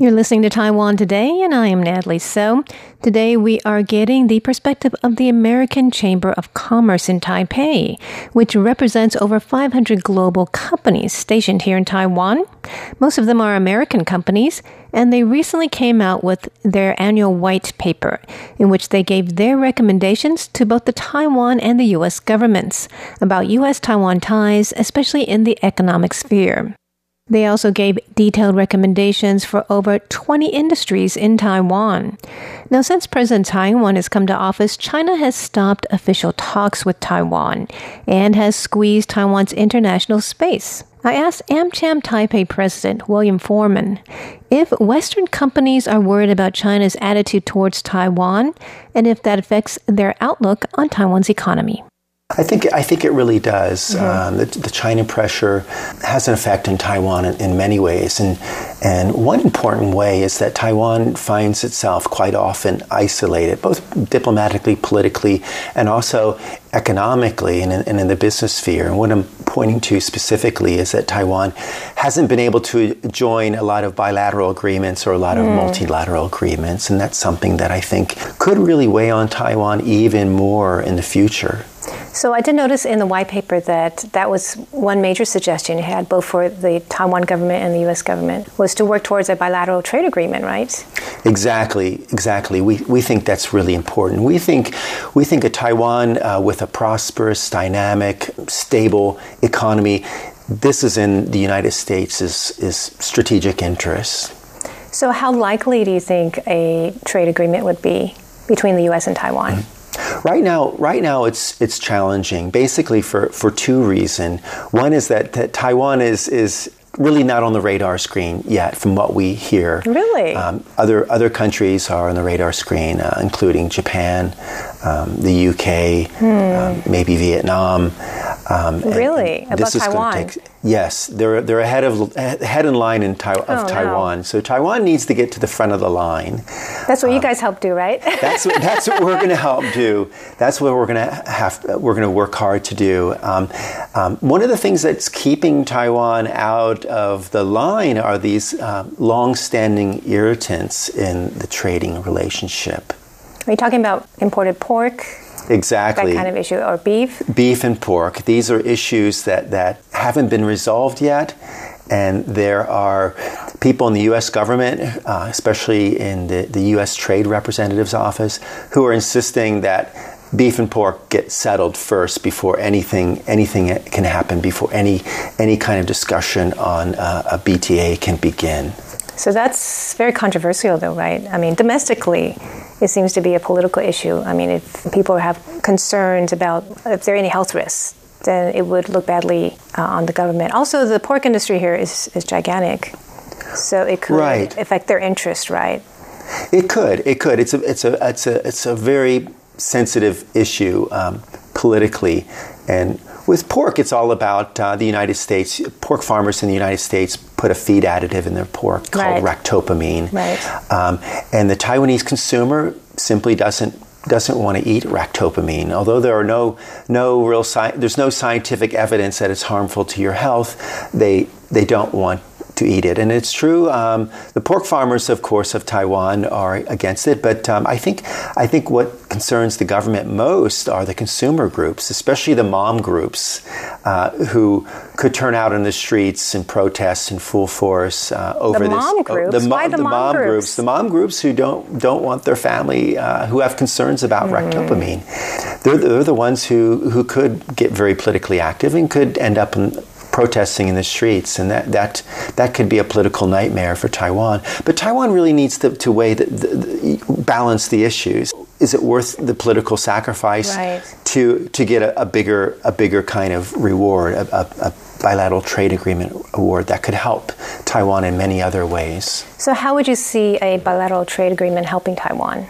[0.00, 2.64] You're listening to Taiwan Today, and I am Natalie So.
[3.02, 8.00] Today we are getting the perspective of the American Chamber of Commerce in Taipei,
[8.32, 12.46] which represents over 500 global companies stationed here in Taiwan.
[12.98, 17.76] Most of them are American companies, and they recently came out with their annual white
[17.76, 18.22] paper,
[18.58, 22.20] in which they gave their recommendations to both the Taiwan and the U.S.
[22.20, 22.88] governments
[23.20, 23.78] about U.S.
[23.78, 26.74] Taiwan ties, especially in the economic sphere.
[27.30, 32.18] They also gave detailed recommendations for over 20 industries in Taiwan.
[32.68, 37.68] Now, since President Taiwan has come to office, China has stopped official talks with Taiwan
[38.06, 40.82] and has squeezed Taiwan's international space.
[41.02, 44.00] I asked AmCham Taipei President William Foreman
[44.50, 48.54] if Western companies are worried about China's attitude towards Taiwan
[48.94, 51.82] and if that affects their outlook on Taiwan's economy.
[52.38, 53.90] I think I think it really does.
[53.90, 54.04] Mm-hmm.
[54.04, 55.60] Um, the, the, China pressure
[56.02, 58.38] has an effect in Taiwan in, in, many ways, and
[58.84, 65.42] and one important way is that Taiwan finds itself quite often isolated, both diplomatically, politically,
[65.74, 66.38] and also
[66.72, 68.86] economically and in, and in the business sphere.
[68.86, 71.50] And what I'm pointing to specifically is that Taiwan
[71.96, 75.56] hasn't been able to join a lot of bilateral agreements or a lot of mm.
[75.56, 80.80] multilateral agreements, and that's something that I think could really weigh on Taiwan even more
[80.80, 81.64] in the future.
[82.12, 85.84] So I did notice in the white paper that that was one major suggestion you
[85.84, 88.02] had, both for the Taiwan government and the U.S.
[88.02, 90.86] government, was to work towards a bilateral trade agreement, right?
[91.24, 92.60] Exactly, exactly.
[92.60, 94.22] We, we think that's really important.
[94.22, 94.74] We think
[95.14, 100.04] we think a Taiwan uh, with a prosperous, dynamic, stable economy.
[100.48, 104.34] This is in the United States' is, is strategic interest.
[104.92, 108.14] So, how likely do you think a trade agreement would be
[108.48, 109.06] between the U.S.
[109.06, 109.52] and Taiwan?
[109.52, 110.28] Mm-hmm.
[110.28, 112.50] Right now, right now it's it's challenging.
[112.50, 114.40] Basically, for for two reasons.
[114.70, 118.94] One is that, that Taiwan is is really not on the radar screen yet, from
[118.94, 119.82] what we hear.
[119.86, 124.34] Really, um, other other countries are on the radar screen, uh, including Japan,
[124.84, 126.26] um, the UK, hmm.
[126.26, 127.92] um, maybe Vietnam.
[128.50, 130.26] Um, really, above Taiwan.
[130.26, 134.18] Take, yes, they're they're ahead of ahead in line in of oh, Taiwan.
[134.18, 134.22] No.
[134.22, 136.42] So Taiwan needs to get to the front of the line.
[136.88, 138.02] That's what um, you guys help do, right?
[138.20, 140.10] that's what, that's what we're going to help do.
[140.38, 141.64] That's what we're going to have.
[141.64, 143.14] We're going to work hard to do.
[143.22, 143.48] Um,
[143.94, 148.88] um, one of the things that's keeping Taiwan out of the line are these uh,
[148.98, 152.92] long-standing irritants in the trading relationship.
[153.46, 155.06] Are you talking about imported pork?
[155.48, 156.12] Exactly.
[156.12, 157.22] That kind of issue, or beef?
[157.34, 158.24] Beef and pork.
[158.24, 161.34] These are issues that, that haven't been resolved yet.
[161.90, 163.16] And there are
[163.60, 164.30] people in the U.S.
[164.30, 166.94] government, uh, especially in the, the U.S.
[166.94, 168.38] Trade Representative's office,
[168.72, 169.94] who are insisting that
[170.34, 175.02] beef and pork get settled first before anything anything can happen, before any
[175.38, 178.72] any kind of discussion on uh, a BTA can begin.
[179.20, 181.22] So that's very controversial, though, right?
[181.28, 182.38] I mean, domestically,
[182.80, 184.16] it seems to be a political issue.
[184.20, 188.64] I mean, if people have concerns about if there are any health risks, then it
[188.64, 190.54] would look badly uh, on the government.
[190.54, 192.94] Also, the pork industry here is, is gigantic,
[193.54, 194.56] so it could right.
[194.56, 195.82] affect their interest, right?
[196.50, 197.02] It could.
[197.04, 197.40] It could.
[197.40, 197.60] It's a.
[197.60, 198.08] It's a.
[198.08, 198.48] It's a.
[198.48, 199.28] It's a very
[199.58, 202.26] sensitive issue um, politically,
[202.68, 202.98] and
[203.30, 205.60] with pork, it's all about uh, the United States.
[205.80, 209.38] Pork farmers in the United States put a feed additive in their pork called Right.
[209.38, 210.12] ractopamine.
[210.12, 210.40] Right.
[210.72, 210.98] Um,
[211.32, 213.72] and the Taiwanese consumer simply doesn't
[214.08, 215.70] doesn't want to eat ractopamine.
[215.70, 220.00] Although there are no no real sci- there's no scientific evidence that it's harmful to
[220.02, 222.20] your health, they they don't want
[222.60, 222.98] to eat it.
[222.98, 223.68] And it's true.
[223.70, 227.22] Um, the pork farmers, of course, of Taiwan are against it.
[227.22, 228.02] But um, I think
[228.36, 233.42] I think what concerns the government most are the consumer groups, especially the mom groups,
[233.84, 238.58] uh, who could turn out in the streets and protest in full force uh, over
[238.60, 238.68] this.
[238.68, 239.44] mom oh, groups?
[239.44, 240.56] mo- Why the mom groups?
[240.56, 244.34] The mom groups who don't don't want their family uh, who have concerns about Hmm.
[244.36, 245.00] ractopamine.
[245.62, 249.56] They're, they're the ones who, who could get very politically active and could end up
[249.56, 249.72] in
[250.20, 252.02] protesting in the streets, and that that
[252.36, 254.42] that could be a political nightmare for Taiwan.
[254.66, 256.48] But Taiwan really needs to, to weigh the, the,
[257.08, 258.32] the balance the issues.
[258.60, 260.82] Is it worth the political sacrifice Right.
[261.12, 265.40] to to get a, a bigger a bigger kind of reward, a, a, a bilateral
[265.40, 267.32] trade agreement award that could help
[267.64, 269.24] Taiwan in many other ways?
[269.38, 272.46] So, how would you see a bilateral trade agreement helping Taiwan?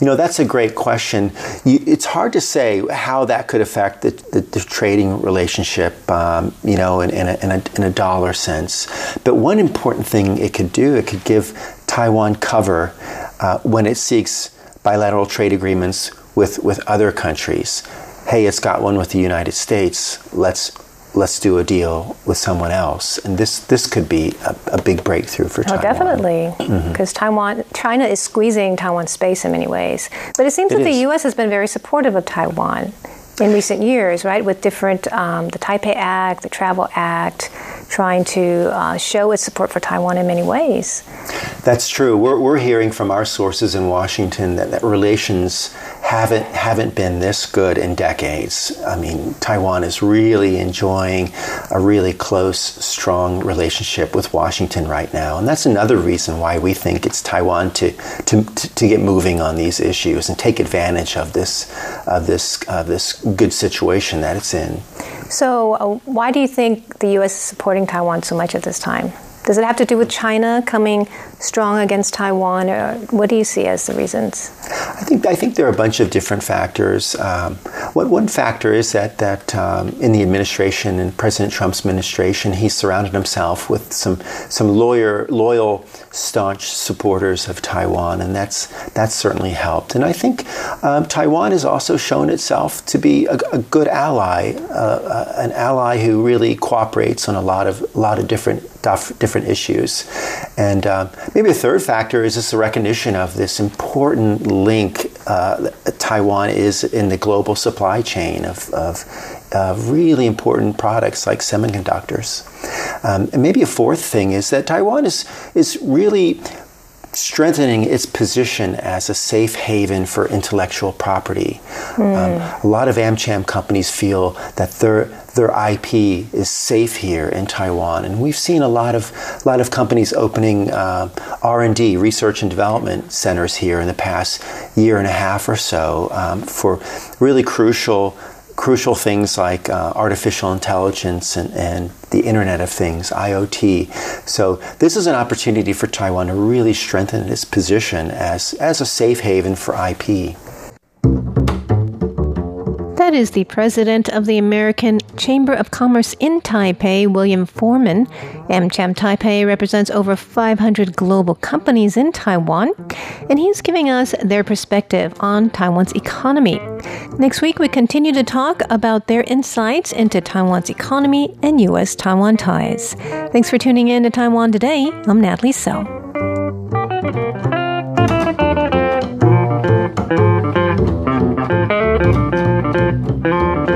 [0.00, 1.32] You know, that's a great question.
[1.64, 6.54] You, it's hard to say how that could affect the, the, the trading relationship, um,
[6.62, 8.86] you know, in, in, a, in, a, in a dollar sense.
[9.24, 11.52] But one important thing it could do, it could give
[11.86, 12.94] Taiwan cover
[13.40, 14.50] uh, when it seeks
[14.82, 17.82] bilateral trade agreements with, with other countries.
[18.28, 20.32] Hey, it's got one with the United States.
[20.34, 20.70] Let's
[21.16, 23.18] let's do a deal with someone else.
[23.24, 25.82] And this this could be a, a big breakthrough for Oh, Taiwan.
[25.82, 26.92] definitely, Mm-hmm.
[26.92, 30.10] because Taiwan, China is squeezing Taiwan's space in many ways.
[30.36, 30.96] But it seems It that the.
[31.06, 31.22] U.S.
[31.24, 32.92] has been very supportive of Taiwan
[33.40, 34.44] in recent years, right?
[34.44, 37.50] With different, um, the Taipei Act, the Travel Act,
[37.96, 41.02] trying to uh, show its support for Taiwan in many ways.
[41.64, 42.14] That's true.
[42.14, 47.46] We're, we're hearing from our sources in Washington that, that relations haven't haven't been this
[47.46, 48.80] good in decades.
[48.86, 51.32] I mean, Taiwan is really enjoying
[51.70, 56.74] a really close, strong relationship with Washington right now, and that's another reason why we
[56.74, 57.92] think it's Taiwan to
[58.26, 61.66] to, to, get moving on these issues and take advantage of this
[62.06, 64.82] of this of this good situation that it's in.
[65.30, 67.34] So, uh, why do you think the U.S.
[67.34, 69.12] is supporting Taiwan so much at this time?
[69.46, 71.06] Does it have to do with China coming
[71.38, 74.50] strong against Taiwan, or what do you see as the reasons?
[74.68, 77.14] I think I think there are a bunch of different factors.
[77.14, 77.54] Um,
[77.92, 82.68] one one factor is that that um, in the administration, in President Trump's administration, he
[82.68, 89.50] surrounded himself with some some lawyer loyal, staunch supporters of Taiwan, and that's that's certainly
[89.50, 89.94] helped.
[89.94, 90.44] And I think
[90.82, 95.52] um, Taiwan has also shown itself to be a, a good ally, uh, uh, an
[95.52, 100.06] ally who really cooperates on a lot of a lot of different dif- different issues.
[100.56, 105.70] And um, maybe a third factor is just the recognition of this important link uh,
[105.98, 109.04] Taiwan is in the global supply chain of, of,
[109.52, 112.46] of really important products like semiconductors.
[113.04, 116.40] Um, and maybe a fourth thing is that Taiwan is, is really
[117.16, 121.60] strengthening its position as a safe haven for intellectual property.
[121.96, 125.92] Um, a lot of AmCham companies feel that their their IP
[126.32, 129.12] is safe here in Taiwan, and we've seen a lot of
[129.44, 131.08] a lot of companies opening uh,
[131.42, 134.42] R and D, research and development centers here in the past
[134.76, 136.80] year and a half or so um, for
[137.20, 138.16] really crucial
[138.56, 143.92] crucial things like uh, artificial intelligence and, and the Internet of Things, IoT.
[144.28, 148.86] So this is an opportunity for Taiwan to really strengthen its position as, as a
[148.86, 150.36] safe haven for IP.
[153.16, 158.04] Is the president of the American Chamber of Commerce in Taipei, William Foreman.
[158.50, 162.72] AmCham Taipei represents over 500 global companies in Taiwan,
[163.30, 166.60] and he's giving us their perspective on Taiwan's economy.
[167.18, 171.94] Next week, we continue to talk about their insights into Taiwan's economy and U.S.
[171.94, 172.92] Taiwan ties.
[173.32, 174.90] Thanks for tuning in to Taiwan Today.
[175.06, 175.86] I'm Natalie So.
[183.26, 183.75] Música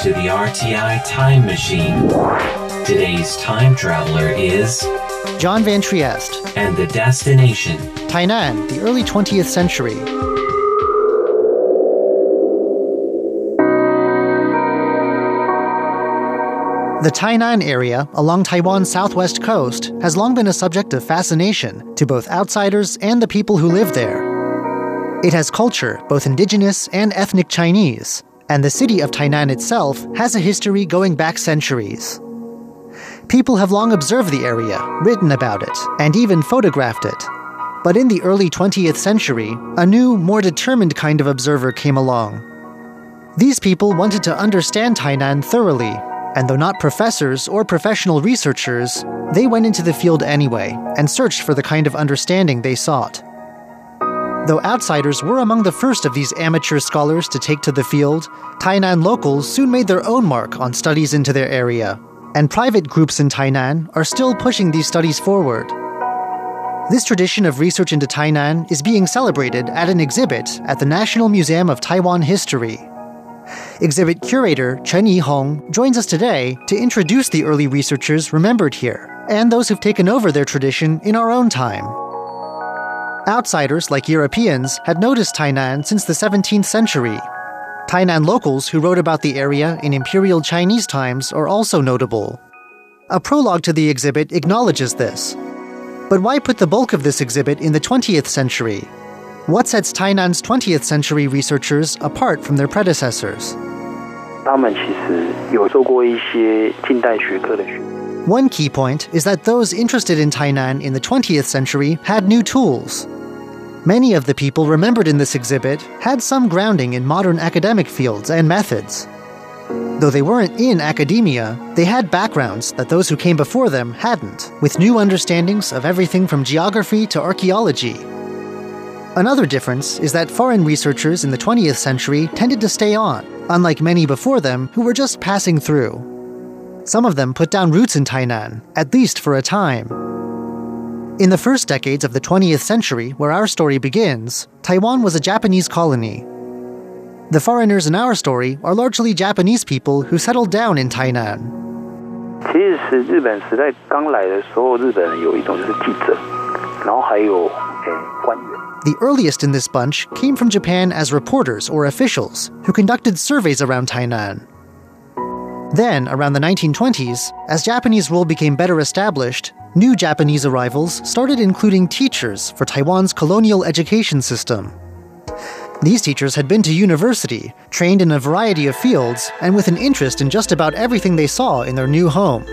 [0.00, 2.08] To the RTI Time Machine.
[2.86, 4.80] Today's time traveler is,
[5.38, 7.76] John Van Trieste, and the destination,
[8.08, 9.92] Tainan, the early 20th century.
[17.02, 22.06] The Tainan area along Taiwan's southwest coast has long been a subject of fascination to
[22.06, 24.22] both outsiders and the people who live there.
[25.22, 30.34] It has culture, both indigenous and ethnic Chinese, and the city of Tainan itself has
[30.34, 32.20] a history going back centuries.
[33.28, 37.24] People have long observed the area, written about it, and even photographed it.
[37.84, 42.44] But in the early 20th century, a new, more determined kind of observer came along.
[43.38, 45.94] These people wanted to understand Tainan thoroughly,
[46.34, 51.42] and though not professors or professional researchers, they went into the field anyway and searched
[51.42, 53.22] for the kind of understanding they sought.
[54.50, 58.24] Though outsiders were among the first of these amateur scholars to take to the field,
[58.58, 62.00] Tainan locals soon made their own mark on studies into their area,
[62.34, 65.68] and private groups in Tainan are still pushing these studies forward.
[66.90, 71.28] This tradition of research into Tainan is being celebrated at an exhibit at the National
[71.28, 72.80] Museum of Taiwan History.
[73.80, 79.52] Exhibit curator Chen Yihong joins us today to introduce the early researchers remembered here and
[79.52, 82.09] those who've taken over their tradition in our own time.
[83.30, 87.16] Outsiders like Europeans had noticed Tainan since the 17th century.
[87.88, 92.40] Tainan locals who wrote about the area in Imperial Chinese times are also notable.
[93.08, 95.36] A prologue to the exhibit acknowledges this.
[96.10, 98.80] But why put the bulk of this exhibit in the 20th century?
[99.46, 103.54] What sets Tainan's 20th century researchers apart from their predecessors?
[108.26, 112.42] One key point is that those interested in Tainan in the 20th century had new
[112.42, 113.06] tools.
[113.86, 118.28] Many of the people remembered in this exhibit had some grounding in modern academic fields
[118.28, 119.08] and methods.
[120.00, 124.52] Though they weren't in academia, they had backgrounds that those who came before them hadn't,
[124.60, 127.96] with new understandings of everything from geography to archaeology.
[129.16, 133.80] Another difference is that foreign researchers in the 20th century tended to stay on, unlike
[133.80, 136.82] many before them who were just passing through.
[136.84, 139.88] Some of them put down roots in Tainan, at least for a time.
[141.19, 145.19] In the first decades of the 20th century, where our story begins, Taiwan was a
[145.19, 146.25] Japanese colony.
[147.31, 151.51] The foreigners in our story are largely Japanese people who settled down in Tainan.
[152.51, 156.15] 其实是日本时代刚来的时候，日本人有一种就是记者，
[156.85, 157.51] 然后还有诶
[158.23, 158.59] 官员。
[158.83, 163.61] The earliest in this bunch came from Japan as reporters or officials who conducted surveys
[163.61, 164.41] around Tainan.
[165.73, 171.87] Then, around the 1920s, as Japanese rule became better established, new Japanese arrivals started including
[171.87, 174.71] teachers for Taiwan's colonial education system.
[175.81, 179.75] These teachers had been to university, trained in a variety of fields, and with an
[179.75, 182.45] interest in just about everything they saw in their new home.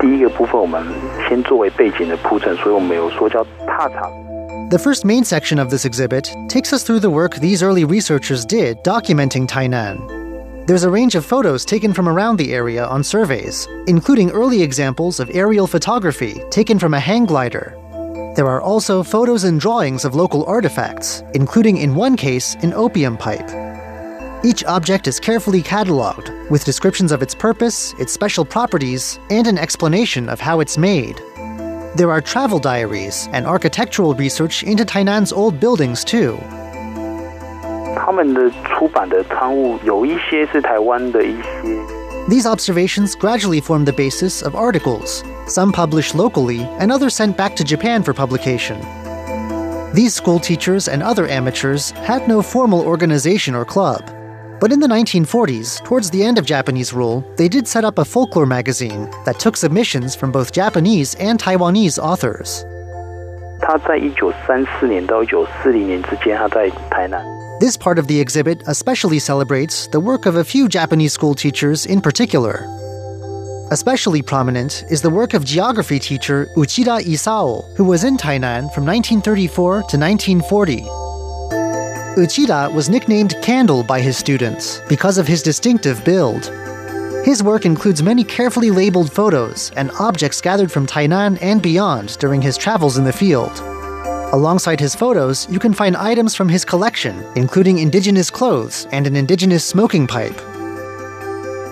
[0.00, 0.82] 第一个部分我们
[1.28, 4.08] 先作为背景的铺陈，所以我们有说叫踏场。
[4.70, 8.46] The first main section of this exhibit takes us through the work these early researchers
[8.46, 9.98] did documenting Tainan.
[10.67, 15.19] there's a range of photos taken from around the area on surveys, including early examples
[15.19, 17.77] of aerial photography taken from a hang glider.
[18.35, 23.15] There are also photos and drawings of local artifacts, including in one case an opium
[23.15, 23.47] pipe.
[24.43, 29.59] Each object is carefully catalogued, with descriptions of its purpose, its special properties, and an
[29.59, 31.21] explanation of how it's made.
[31.95, 36.39] There are travel diaries and architectural research into Tainan's old buildings, too.
[37.96, 41.48] 他们的出版的刊物有一些是台湾的一些
[42.28, 47.56] These observations gradually formed the basis of articles, some published locally and others sent back
[47.56, 48.76] to Japan for publication.
[49.92, 54.02] These school teachers and other amateurs had no formal organization or club.
[54.60, 58.04] But in the 1940s, towards the end of Japanese rule, they did set up a
[58.04, 62.64] folklore magazine that took submissions from both Japanese and Taiwanese authors.
[63.62, 67.33] 他在一九三四年到一九四零年之间，他在台南。
[67.57, 71.85] this part of the exhibit especially celebrates the work of a few Japanese school teachers
[71.85, 72.67] in particular.
[73.71, 78.85] Especially prominent is the work of geography teacher Uchida Isao, who was in Tainan from
[78.85, 80.81] 1934 to 1940.
[82.17, 86.51] Uchida was nicknamed Candle by his students because of his distinctive build.
[87.23, 92.41] His work includes many carefully labeled photos and objects gathered from Tainan and beyond during
[92.41, 93.61] his travels in the field.
[94.32, 99.16] Alongside his photos, you can find items from his collection, including indigenous clothes and an
[99.16, 100.40] indigenous smoking pipe.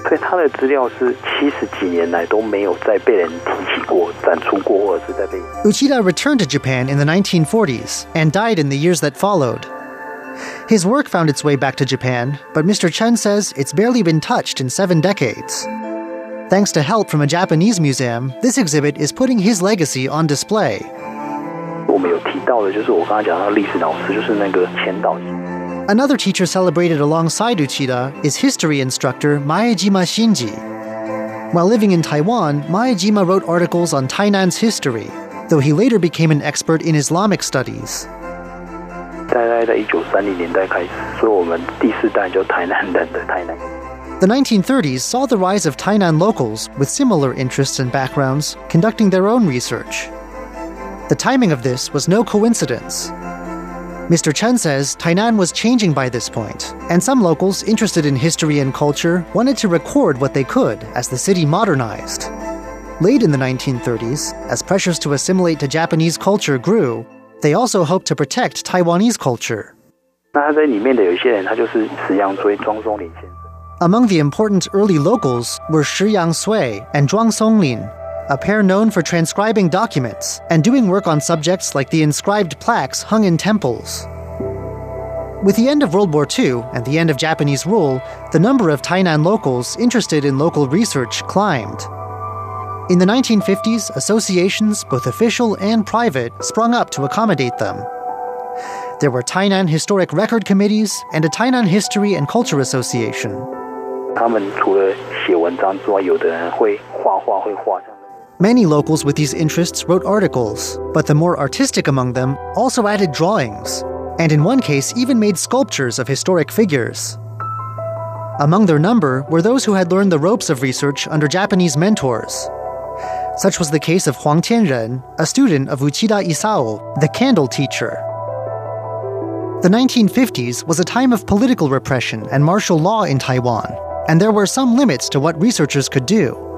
[0.08, 5.38] 所以他的资料是七十几年来都没有再被人提起过、展出过，或者是在被。
[5.64, 9.66] Uchida returned to Japan in the 1940s and died in the years that followed.
[10.68, 12.90] His work found its way back to Japan, but Mr.
[12.90, 15.66] Chen says it's barely been touched in seven decades.
[16.48, 20.80] Thanks to help from a Japanese museum, this exhibit is putting his legacy on display.
[21.86, 25.16] 我们有提到的，就是我刚刚讲到历史老师，就是那个前导。
[25.88, 30.52] Another teacher celebrated alongside Uchida is history instructor Maejima Shinji.
[31.52, 35.10] While living in Taiwan, Maejima wrote articles on Tainan's history,
[35.48, 38.06] though he later became an expert in Islamic studies.
[39.30, 40.88] 大概在一九三零年代开始，
[41.18, 43.56] 所以我们第四代就台南人的台南。
[44.20, 49.26] The 1930s saw the rise of Tainan locals with similar interests and backgrounds conducting their
[49.28, 50.10] own research.
[51.09, 53.09] The timing of this was no coincidence.
[54.09, 54.33] Mr.
[54.33, 58.73] Chen says Tainan was changing by this point, and some locals interested in history and
[58.73, 62.29] culture wanted to record what they could as the city modernized.
[63.01, 67.05] Late in the 1930s, as pressures to assimilate to Japanese culture grew,
[67.41, 69.75] they also hoped to protect Taiwanese culture.
[73.81, 77.91] Among the important early locals were Shi Yang Sui and Zhuang Songlin,
[78.30, 83.02] a pair known for transcribing documents and doing work on subjects like the inscribed plaques
[83.02, 84.06] hung in temples.
[85.42, 88.02] With the end of World War II and the end of Japanese rule,
[88.32, 91.80] the number of Tainan locals interested in local research climbed.
[92.90, 97.76] In the 1950s, associations, both official and private, sprung up to accommodate them.
[98.98, 103.38] There were Tainan Historic Record Committees and a Tainan History and Culture Association.
[104.16, 104.92] 他们除了
[105.24, 107.90] 写文章之外，有的人会画画，会画像。
[108.43, 113.13] Many locals with these interests wrote articles, but the more artistic among them also added
[113.13, 113.85] drawings,
[114.19, 117.17] and in one case even made sculptures of historic figures.
[118.41, 122.49] Among their number were those who had learned the ropes of research under Japanese mentors.
[123.37, 127.95] Such was the case of Huang Tianren, a student of Uchida Isao, the candle teacher.
[129.61, 133.73] The 1950s was a time of political repression and martial law in Taiwan,
[134.09, 136.52] and there were some limits to what researchers could do.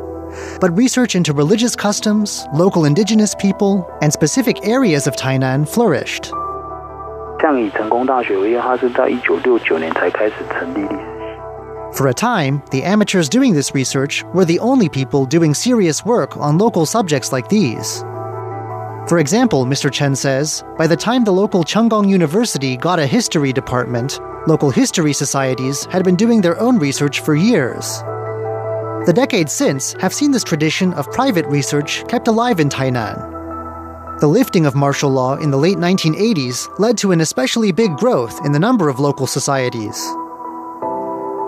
[0.60, 6.30] But research into religious customs, local indigenous people, and specific areas of Tainan flourished.
[7.40, 11.98] 像以成功大学为例，它是在一九六九年才开始成立历史系。
[11.98, 16.36] For a time, the amateurs doing this research were the only people doing serious work
[16.36, 18.04] on local subjects like these.
[19.08, 19.90] For example, Mr.
[19.90, 25.12] Chen says, by the time the local Chunggong University got a history department, local history
[25.12, 28.04] societies had been doing their own research for years.
[29.06, 33.40] The decades since have seen this tradition of private research kept alive in Tainan.
[34.20, 38.44] The lifting of martial law in the late 1980s led to an especially big growth
[38.44, 39.98] in the number of local societies.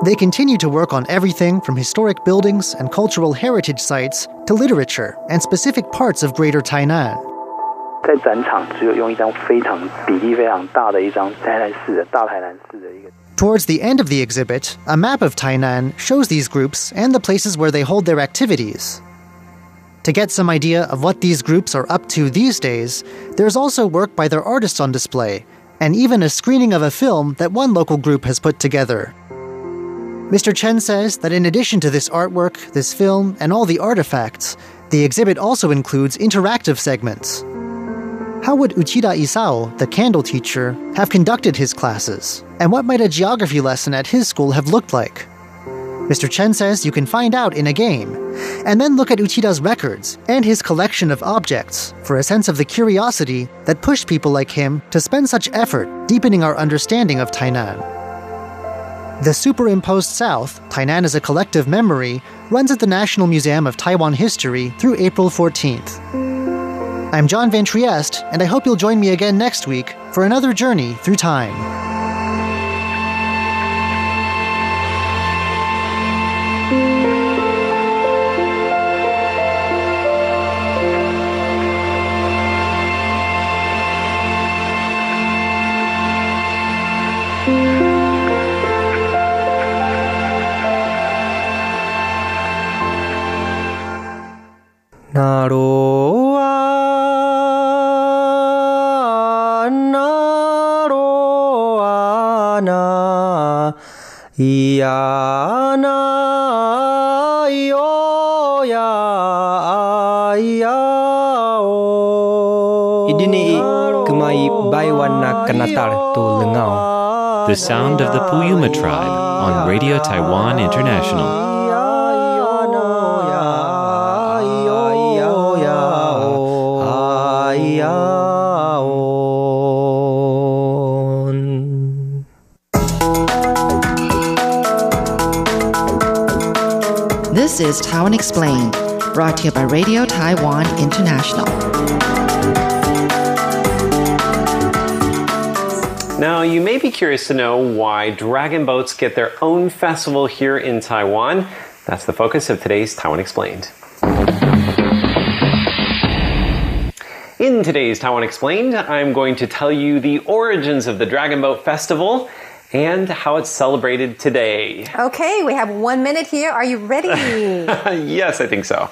[0.05, 5.17] They continue to work on everything from historic buildings and cultural heritage sites to literature
[5.29, 7.17] and specific parts of Greater Tainan.
[8.03, 13.09] 在展场只有用一张非常比例非常大的一张台南市的大台南市的一个。
[13.38, 17.20] Towards the end of the exhibit, a map of Tainan shows these groups and the
[17.20, 19.00] places where they hold their activities.
[20.06, 23.04] To get some idea of what these groups are up to these days,
[23.36, 25.46] there's also work by their artists on display,
[25.80, 29.14] and even a screening of a film that one local group has put together.
[30.32, 30.52] Mr.
[30.52, 34.58] Chen says that in addition to this artwork, this film, and all the artifacts,
[34.90, 37.44] the exhibit also includes interactive segments.
[38.48, 42.46] How would Uchida Isao, the candle teacher, have conducted his classes?
[42.62, 45.28] And what might a geography lesson at his school have looked like?
[46.08, 46.32] Mr.
[46.32, 48.16] Chen says you can find out in a game,
[48.66, 52.56] and then look at Uchida's records and his collection of objects for a sense of
[52.56, 57.32] the curiosity that pushed people like him to spend such effort deepening our understanding of
[57.32, 57.80] Tainan.
[59.26, 64.14] The Superimposed South, Tainan as a Collective Memory, runs at the National Museum of Taiwan
[64.14, 66.27] History through April 14th.
[67.14, 70.52] I'm John Van Trieste, and I hope you'll join me again next week for another
[70.52, 71.56] journey through time.
[95.14, 96.17] Na ro
[104.81, 106.29] a na ro a na 呀
[107.47, 108.77] 那哟呀
[110.61, 110.71] 呀
[111.59, 113.07] 哦。
[113.09, 113.61] Idini
[114.07, 116.73] kumai baiwana kanatar tu lengau.
[117.47, 121.56] The sound of the Puyuma tribe on Radio Taiwan International.
[137.58, 138.74] This is Taiwan Explained,
[139.16, 141.48] brought to you by Radio Taiwan International.
[146.20, 150.60] Now, you may be curious to know why dragon boats get their own festival here
[150.60, 151.48] in Taiwan.
[151.88, 153.72] That's the focus of today's Taiwan Explained.
[157.40, 161.66] In today's Taiwan Explained, I'm going to tell you the origins of the Dragon Boat
[161.66, 162.30] Festival
[162.74, 164.86] and how it's celebrated today.
[164.98, 166.52] Okay, we have one minute here.
[166.52, 167.08] Are you ready?
[167.08, 168.90] yes, I think so.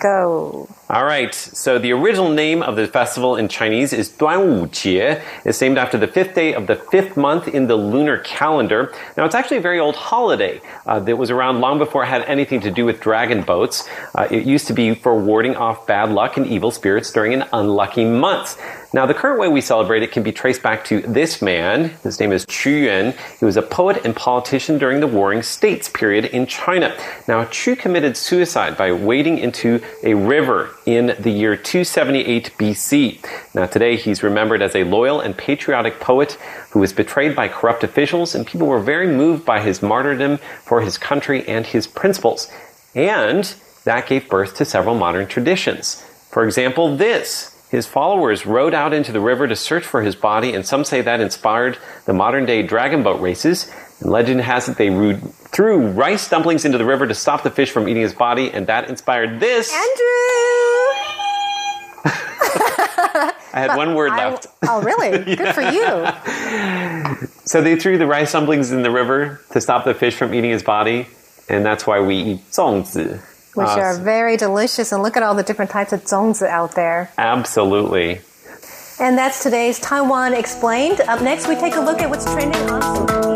[0.00, 0.68] Go.
[0.90, 1.34] All right.
[1.34, 5.22] So the original name of the festival in Chinese is Duanwujie.
[5.44, 8.94] It's named after the fifth day of the fifth month in the lunar calendar.
[9.16, 12.22] Now it's actually a very old holiday uh, that was around long before it had
[12.26, 13.88] anything to do with dragon boats.
[14.14, 17.48] Uh, it used to be for warding off bad luck and evil spirits during an
[17.52, 18.60] unlucky month.
[18.92, 21.90] Now, the current way we celebrate it can be traced back to this man.
[22.02, 23.14] His name is Qu Yuan.
[23.38, 26.96] He was a poet and politician during the Warring States period in China.
[27.26, 33.54] Now, Qu committed suicide by wading into a river in the year 278 BC.
[33.54, 36.32] Now, today he's remembered as a loyal and patriotic poet
[36.70, 40.80] who was betrayed by corrupt officials, and people were very moved by his martyrdom for
[40.80, 42.50] his country and his principles.
[42.94, 43.52] And
[43.84, 46.02] that gave birth to several modern traditions.
[46.30, 47.55] For example, this.
[47.68, 51.00] His followers rowed out into the river to search for his body, and some say
[51.02, 53.68] that inspired the modern day dragon boat races.
[54.00, 54.88] And legend has it they
[55.50, 58.68] threw rice dumplings into the river to stop the fish from eating his body, and
[58.68, 59.72] that inspired this.
[59.72, 60.12] Andrew!
[63.52, 64.46] I had one word I- left.
[64.68, 65.34] oh, really?
[65.36, 67.26] Good for you.
[67.46, 70.50] So they threw the rice dumplings in the river to stop the fish from eating
[70.50, 71.08] his body,
[71.48, 73.20] and that's why we eat 粽子.
[73.56, 74.92] Which Uh, are very delicious.
[74.92, 77.10] And look at all the different types of zongzi out there.
[77.18, 78.20] Absolutely.
[79.00, 81.00] And that's today's Taiwan Explained.
[81.02, 83.35] Up next, we take a look at what's trending on social media.